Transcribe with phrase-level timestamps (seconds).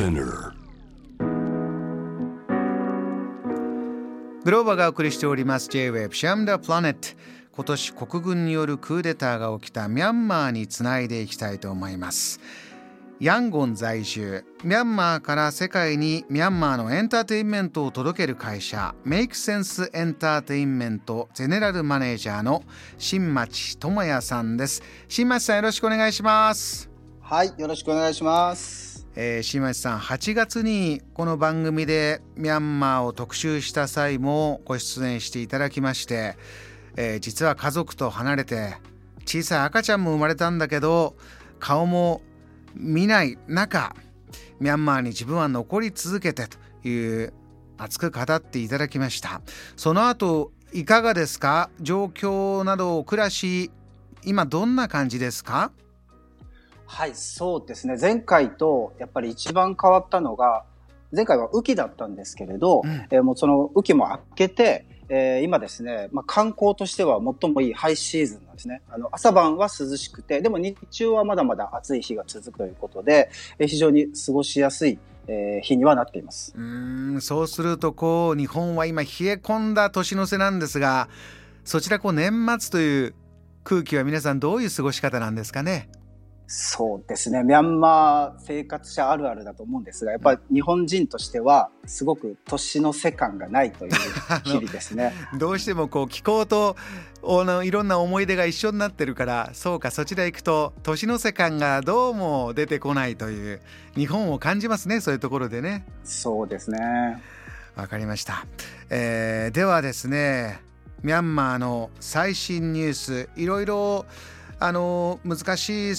[0.00, 0.54] Spinner.
[4.42, 7.08] グローバがお送りしております J-Web シャムダプラネット。
[7.52, 12.40] 今年国軍によるクーデターが起きたミャンマーにつないでいきたいと思います。
[13.20, 14.42] ヤンゴン在住。
[14.64, 18.94] ミャンマーから世界にミャンマーのエンターテインメントを届ける会社。
[19.04, 21.28] メイクセンスエンターテインメント。
[21.34, 22.62] ゼネラルマネージャーの
[22.96, 24.82] 新町智也さんです。
[25.08, 26.88] 新町さんよろしくお願いします。
[27.20, 28.89] はい、よろしくお願いします。
[29.16, 36.36] えー、新町さん8月にこの番組でミャンマーを特集した際もご出演していただきまして、
[36.96, 38.76] えー実は家族と離れて
[39.26, 41.16] 小さい赤ちゃんも生まれたんだけど
[41.58, 42.22] 顔も
[42.74, 43.94] 見ない中
[44.60, 47.32] ミャンマーに自分は残り続けてという
[47.78, 49.40] 熱く語っていただきました。
[49.76, 51.70] その後いかがですか？
[51.80, 53.70] 状況など暮らし
[54.24, 55.72] 今どんな感じですか？
[56.92, 57.96] はい、そうですね。
[57.98, 60.64] 前回とやっぱり一番変わったのが、
[61.12, 68.82] 前回は雨季だったんですけれど、うんえーもうその雨季も明けて、えー今ですね、まあ、観光としては最もいいハイシーズンなんですね。
[68.90, 76.52] あの朝晩は涼しくて、でも日中はまだまだ暑い日が続くということで、えー非常に過ごしやすい、えー日にはなっています。
[76.56, 81.08] うーんそうするとこう日本は今冷え込んだ年の瀬なんですが
[81.64, 83.14] そちらこう年末という
[83.62, 85.88] 空気は皆さんどういう過ごし方なんですかね？
[86.52, 87.44] そうですね。
[87.44, 93.92] ミャンマー生活者あるあるだと思うんですが、やっぱり日本人としては、すごく年の瀬感がないという
[94.42, 95.12] 日々ですね。
[95.38, 96.74] どうしてもこう気候と
[97.22, 103.60] あのいろんな思い出が一緒になってるからそうかそちら行くと年の瀬感がどうも出てこないという
[103.94, 107.22] 日本を感じますねそういうところでねそうですね。
[107.76, 108.44] わかりました、
[108.90, 110.60] えーではですね
[111.02, 114.04] ミャンマーの最新ニュースいろいろ
[114.58, 115.94] あの難しい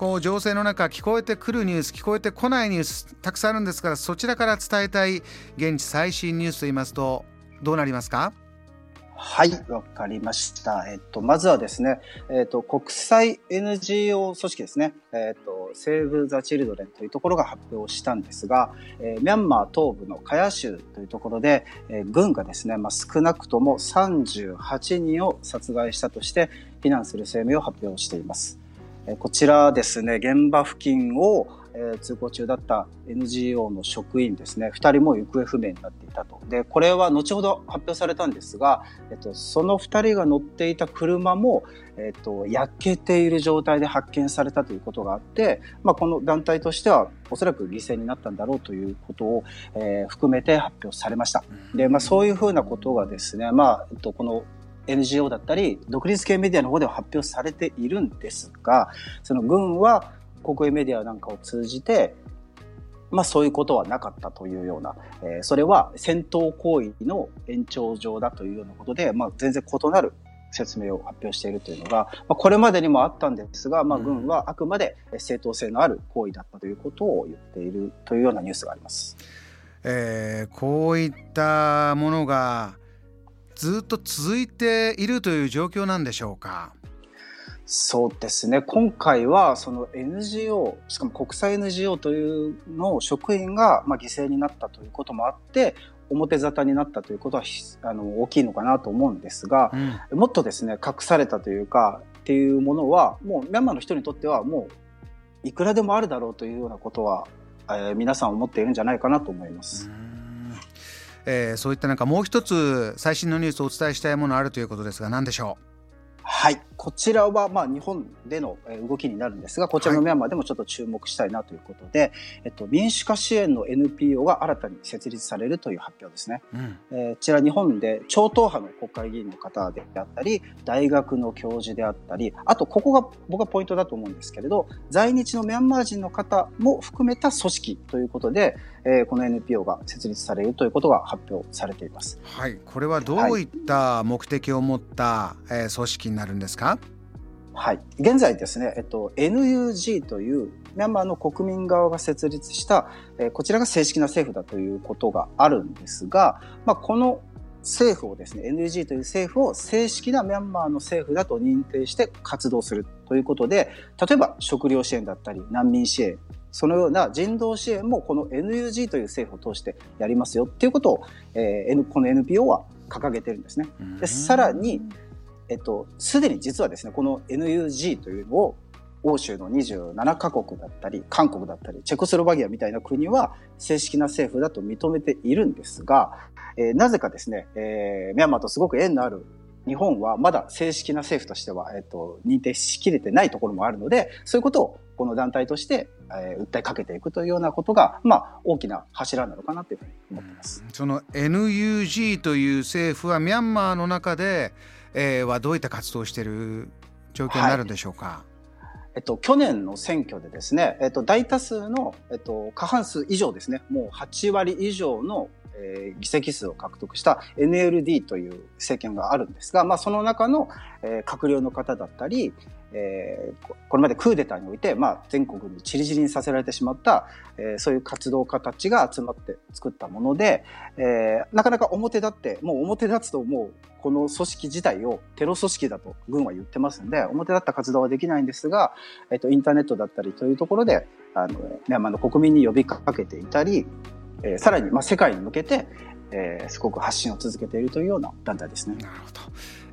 [0.00, 5.18] こう情勢の中聞こえてくるニュース聞こえてこないニュースたくさんあるんですからそちらから伝えたい
[5.58, 7.26] 現地最新ニュースと言いますと
[7.62, 8.32] どうなりますか？
[9.14, 10.90] はい、わかりました。
[10.90, 12.00] えっと、まずはですね、
[12.30, 26.48] えっと、国際 NGO 組織ですね、えっと、セーブ・ザ・チルドレンというところが発表したんですが、えーミャンマー東部のカヤ州というところで、えー軍がですね、まあ、少なくとも38人を殺害したとして
[26.82, 28.59] 非難する声明を発表しています。
[29.06, 36.40] えーこちらですね、現場付近を、えー通行中だった NGO の職員ですね、2人も行方不明になっていたと。
[36.48, 41.62] で、これは後ほど発表されたんですが、えっと、その2人が乗っていた車も、
[41.96, 49.44] えっと、焼けている状態で発見されたということがあって、まあ、この団体としてはおそらく犠牲になったんだろうということを、
[49.74, 51.44] えー含めて発表されました。
[51.74, 54.44] で、まあ、そういうふうなことがですね、まあ、えっと、この
[54.90, 58.88] NGO だったり、独立系メディアの方では発表されているんですが、
[59.22, 60.12] その軍は
[60.42, 62.14] 国営メディアなんかを通じて、
[63.10, 70.12] まあそういうことはなかったというような、えーそれは戦闘行為の延長上だというようなことで、まあ全然異なる
[70.52, 79.16] 説明を発表しているというのが、まあ、これまでにもあったんですが、まあうん軍はあくまで正当性のある行為だったということを言っているというようなニュースがあります。
[79.82, 82.74] えーこういったものが
[83.60, 86.72] ずっと続いているという状況なんでしょうか？
[87.66, 88.62] そうですね。
[88.62, 95.74] 今回は、その NGO、しかも国際 NGO というのを職員が、まあ、犠牲になったということもあって、
[96.08, 99.70] 表沙汰になったということはひあの大きいのかなと思うんですが
[100.10, 104.68] う、んもっとですね、隠されたというか、っていうものは、もうミャンマーの人にとっては、も
[105.44, 107.26] う、いくらでもあるだろうというようなことは、
[107.68, 109.90] えー皆さん思っているんじゃないかなと思います。
[109.90, 110.09] うん
[111.26, 115.64] えーそういった中もう一つ最新のニュースをお伝えしたいものあるということですが何でしょう？
[116.22, 116.60] はい。
[116.82, 122.10] こちらは、まあ、日本でのえー動きになるんですが、こちらのはいミャンマーでもちょっと注目したいなということで、
[122.42, 126.40] えっと、民主化支援の NPO が新たに設立されるという発表ですね。
[126.54, 138.56] う、うんえーこちら日本で超党派の国会議員の方であったり、大学の教授であったり、あとここが僕はポイントだと思うんですけれど、在日のミャンマー人の方も含めた組織ということで、
[138.86, 142.18] えーこの NPO が設立されるということが発表されています。
[142.22, 146.66] はい、これはどういった目的を持った、えー組織になるんですか？
[146.66, 146.69] はい。
[147.98, 157.20] 現在ですね、えっと、NUG というミャンマーの国民側が設立した、えーこちらが正式な政府だということがあるんですが、まあ、この
[157.60, 163.70] 政府をですね、NUG という政府を正式なミャンマーの政府だと認定して活動するということで、
[164.00, 166.18] 例えば食料支援だったり難民支援、
[166.52, 171.02] そのような人道支援もこの NUG という政府を通してやりますよっていうことを、
[171.34, 173.68] えーこの NPO は掲げてるんですね。
[174.00, 174.80] でさらに、
[175.50, 178.56] えっと、すでに実はですね、この NUG というのを
[179.02, 186.12] 欧州の27カ国だったり、韓国だったり、チェコスロバキアみたいな国は正式な政府だと認めているんですが、
[186.56, 189.26] えー、なぜかですね、えー、ミャンマーとすごく縁のある
[189.66, 200.64] 日本はまだ正式な政府としては、えっ、ー、と、認定しきれてないところもあるので、そういうことをこの団体として、えー、訴えかけていくというようなことが、まあ、大きな柱なのかなというふうに思っています。
[200.72, 204.52] その NUG という政府はミャンマーの中で、
[204.94, 206.68] えー、はどういった活動をしている
[207.14, 208.06] 状況になるんでしょうか？
[208.06, 208.30] はい
[208.96, 215.28] えっと、去年の選挙でですね、えっと、大多数の、えっと、過半数以上ですね、もう8割以上の
[215.60, 220.48] えー、議席数を獲得した NLD という政権があるんですが、まあ、その中の、
[220.82, 222.32] えー、閣僚の方だったり、
[222.72, 227.06] えー、これまでクーデターにおいて、まあ、全国に散り散りにさせられてしまった、
[227.36, 230.44] えー、そういう活動家たちが集まって作ったもので、
[230.76, 238.72] えー、なかなか表立って、もう表立つともうこの組織自体をテロ組織だと軍は言ってますんで、表立った活動はできないんですが、
[239.10, 241.38] えっ、と、インターネットだったりというところで、あの、
[241.68, 243.66] ミャンマーの国民に呼びかけていたり、
[244.22, 245.66] えー、さらに、まあ、世界に向けて、
[246.12, 248.76] えー、すごく発信を続けているというような団体ですね。
[248.76, 249.20] なるほど。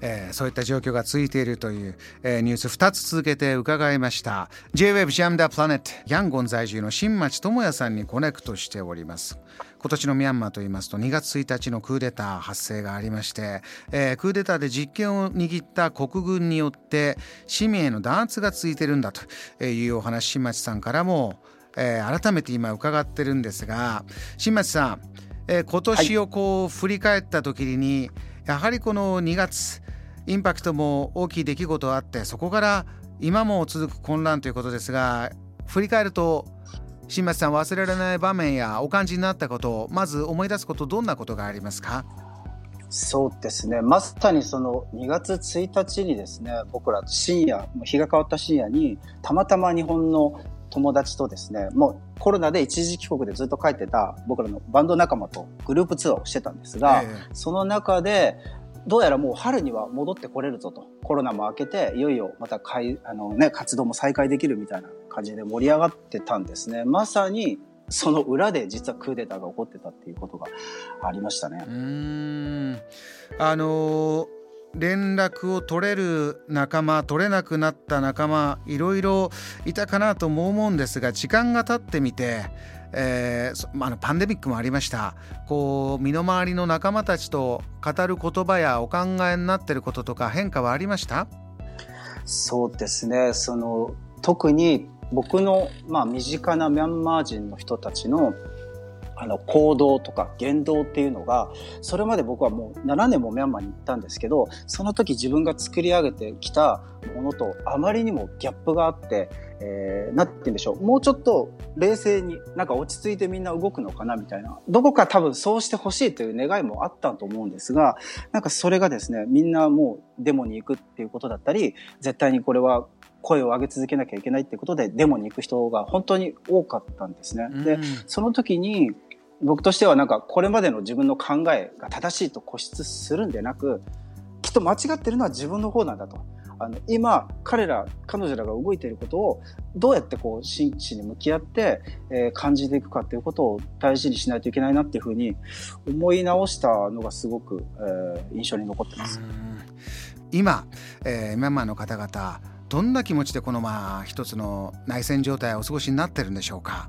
[0.00, 9.38] えー、そういった状況が続いているという、えー、ニュース2つ続けて伺いました J-WAVE ジャムダプラネットヤンゴン在住の新町智也さんにコネクトしております
[9.78, 17.16] 今年のミャンマーといいますと2月1日のクーデター発生がありまして、えー、クーデターで実権を握った国軍によって
[17.46, 21.40] 市民への弾圧が続いているんだというお話新町さんからも
[21.78, 24.02] えー、改めて今伺ってるんですが
[24.38, 25.00] 新町さん、
[25.48, 28.10] えー、今年をこう振り返った時に、はい、
[28.46, 29.82] やはりこの2月
[30.26, 32.86] インパクトも大きい出来事あってそこから
[33.20, 35.30] 今も続く混乱ということですが
[35.66, 36.46] 振り返ると
[37.08, 42.04] 新町さん忘れられない場面やお感じになったことをまず思い出すことどんなことがありますか？
[42.88, 43.82] そうですね。
[43.82, 50.40] まさにその2月1日にですね、僕ら深夜、日が変わった深夜に、たまたま日本の
[50.76, 58.36] 友達とですね、もうコロナで一時帰国でずっと帰ってた僕らのバンド仲間とグループツアーをしてたんですが、えー、その中で、
[58.86, 60.86] どうやらもう春には戻ってこれるぞと。
[61.02, 66.84] コロナも明けて、いよいよまたかいあの、ね、活動も再開できるみたいな感じで盛り上がってたんですね。
[66.84, 67.58] まさに、
[67.88, 70.46] その裏で実はクーデターが起こってたっていうことが
[71.02, 71.64] ありましたね。
[71.66, 72.78] うん
[73.38, 74.35] あのー
[74.78, 79.30] 連絡を取れる仲間取れなくなった仲間いろいろ
[79.64, 82.44] いたかなとも思うんですが時間が経ってみて、
[82.92, 85.14] えー、あのパンデミックもありました。
[85.48, 88.98] こう身の回りの仲間たちと語る言葉やお考
[89.30, 91.26] えになってることとか変化はありました？
[92.24, 93.32] そうですね。
[93.32, 98.34] その特に僕の、まあ、身近なミャンマー人の人たちの
[99.16, 106.82] あの行動とか言動っていうのがそれまで僕はもう7年もミャンマーに行ったんですけどその時自分が作り上げてきた
[107.14, 109.30] ものとあまりにもギャップがあって、
[109.60, 110.82] えー、なんて言うんでしょう。
[110.82, 114.58] もうちょっと冷静になんか落ち着いてみんな動くのかなみたいな。
[114.68, 117.96] どこか多分そうしてほしいという願いもあったと思うんですが
[118.32, 122.86] なんかそれがですねみんなもうデモに行くっていうことだったり絶対にこれは
[123.26, 127.48] 声を上げ続けなきゃいけないってことでデモに行く人が本当に多かったんですね。
[127.64, 128.92] で、その時に
[129.42, 133.82] 僕としてはなんかこれまでの自分の考えが正しいと固執するんでなく
[134.42, 136.18] きっと間違ってるのは自分の方なんだと。
[136.58, 139.42] あの今彼ら彼女らが動いていることを
[139.74, 145.36] どうやってこう真摯に向き合って、えー、感じていくかっていうことを大事にしないといけないなっていうふうに
[145.86, 149.20] 思い直したのがすごく、えー、印象に残ってます。
[150.32, 150.64] 今、
[151.04, 152.40] えー、ミャンマーの方々
[152.70, 156.88] どんな気持ちでこのまあ一つの内戦状態をお過ごしになってるんでしょうか？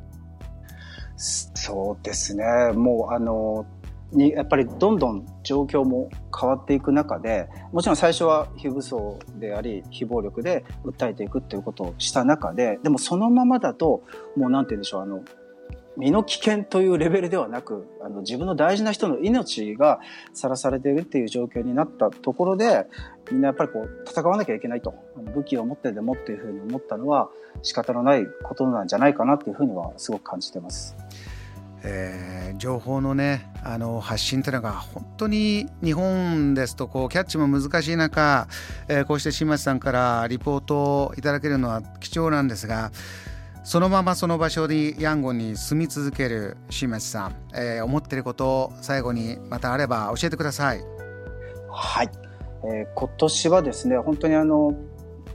[1.17, 2.43] そうですね。
[2.73, 3.65] もうあの、
[4.11, 6.09] にやっぱりどんどん状況も
[6.39, 14.03] 変わっていく中でもちろん最初は非武装であり非暴力で訴えていくっていうことをした中ででもそのままだと
[14.35, 15.23] もうなんて言うんでしょうあの
[15.97, 19.99] 身の危険というレベルではなくあの自分の大事な人の命が
[20.33, 22.85] さらされているっていう状況になったところで
[23.31, 24.93] みんなやっぱりこう戦わなきゃいけないと
[25.35, 27.29] 武器を持ってでもっていうふうに思ったのは
[27.63, 30.95] 仕方のないことなんじゃないかなっていうふうにはすごく感じてます。
[31.83, 38.47] えー、情報のねあの発信というのが本当に日本ですとこうキャッチも難しい中、
[38.87, 42.91] えー、こうして新町さんからリポートをいただけるのは貴重なんですが
[43.67, 50.79] そのままその場所にヤンゴンに住み続ける新町さん、えー、思ってることを最後にまたあれば教えてください。
[51.69, 52.09] はい、
[52.63, 54.73] えー、今年はですね本当にあの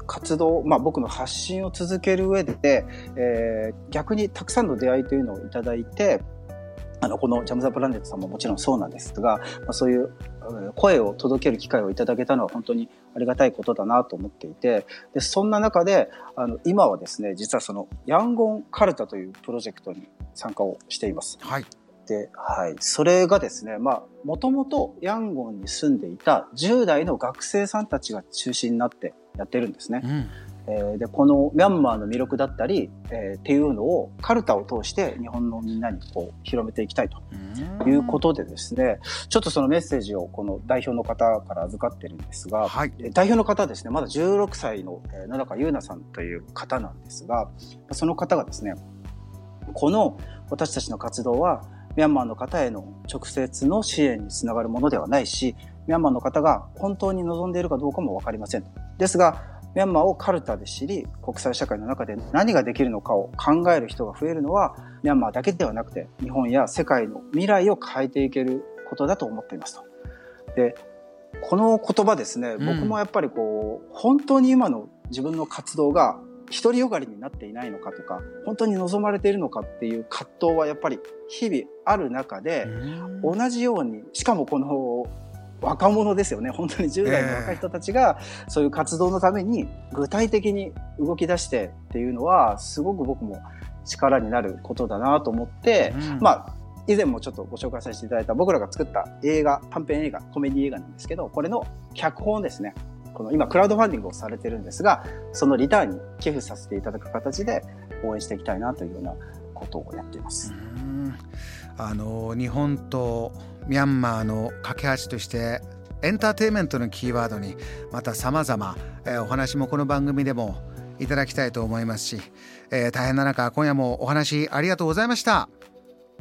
[0.07, 2.87] 活動、まあ、僕の発信を続ける上で、
[3.17, 6.23] えー、逆にたくさんの出会いというのをいただいて
[7.03, 10.11] あのこのジャム・ザ・プランネットさんももちろんそうなんですが、まあ、そういう
[10.75, 21.39] 声を届ける機会をいただけたのは本当にありがたいことだなと思っていて、で、そんな中で、あの、今はですね、実はその、ヤンゴンカルタというプロジェクトに参加をしています。
[21.41, 21.65] はい。
[22.07, 22.77] で、はい。
[22.81, 30.01] それがですね、まあ、もともとヤンゴンに住んでいた10代の学生さんたちが中心になってやってるんですね。
[30.05, 37.21] うんえー、でこのミャンマーの魅力だったり、えー、っていうのをカルタを通して日本のみんなにこう広めていきたいと
[37.89, 47.51] いうことでですねちょっとそのメッセージをこの代表の方から預かってるんですが、はい、代表の方ですねまだ16歳の野中優奈さんという方なんですが
[47.91, 48.75] その方がですね
[49.75, 50.19] この
[50.51, 51.63] 私たちの活動は
[51.97, 58.65] ミャンマーの方への直接の支援につながるものではないしミャンマーの方が本当に望んでいるかどうかも分かりません。
[58.99, 69.85] ですがミャンマーをカルタで知り、国際社会の中で何ができるのかを考える人が増えるのは、ミャンマーだけではなくて、日本や世界の未来を変えていけることだと思っていますと。
[70.57, 70.75] で、
[71.41, 76.19] この言葉ですね、僕もやっぱりこう、本当に今の自分の活動が
[76.63, 80.99] 独りよがりになっていないのかとか、本当に望まれているのかっていう葛藤はやっぱり
[81.29, 82.67] 日々ある中で、
[83.23, 85.07] 同じように、しかもこの
[85.63, 86.51] 若者ですよね。
[86.55, 93.39] 本当に10代の若い人たちがそういう活動のために具体的に動き出してっていうのはすごく僕も
[93.85, 96.47] 力になることだなと思って、うん、まあ
[96.87, 101.65] 以前もちょっとご紹介させていただいた僕らが作った映画短編映画コメディ映画なんですけどこれの
[101.95, 102.75] 脚本ですね。
[103.15, 107.63] この今クラウドファンディングをされてるんですがそのリターンに寄付させていただく形で
[108.03, 109.15] 応援していきたいなというような
[109.63, 110.53] ことをやっています。
[111.79, 113.33] あの日本と
[113.67, 115.61] ミャンマーの架け橋として
[116.03, 117.57] エンターテインメントのキーワードに
[117.93, 120.57] また様々、えー、お話もこの番組でも
[120.99, 122.21] いただきたいと思いますし、
[122.71, 125.49] えー、大変な中今夜もお話ありがとうございました。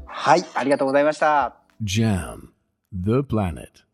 [0.05, 1.55] はいありがとうございました。
[1.83, 2.51] JAM
[2.93, 3.90] The Planet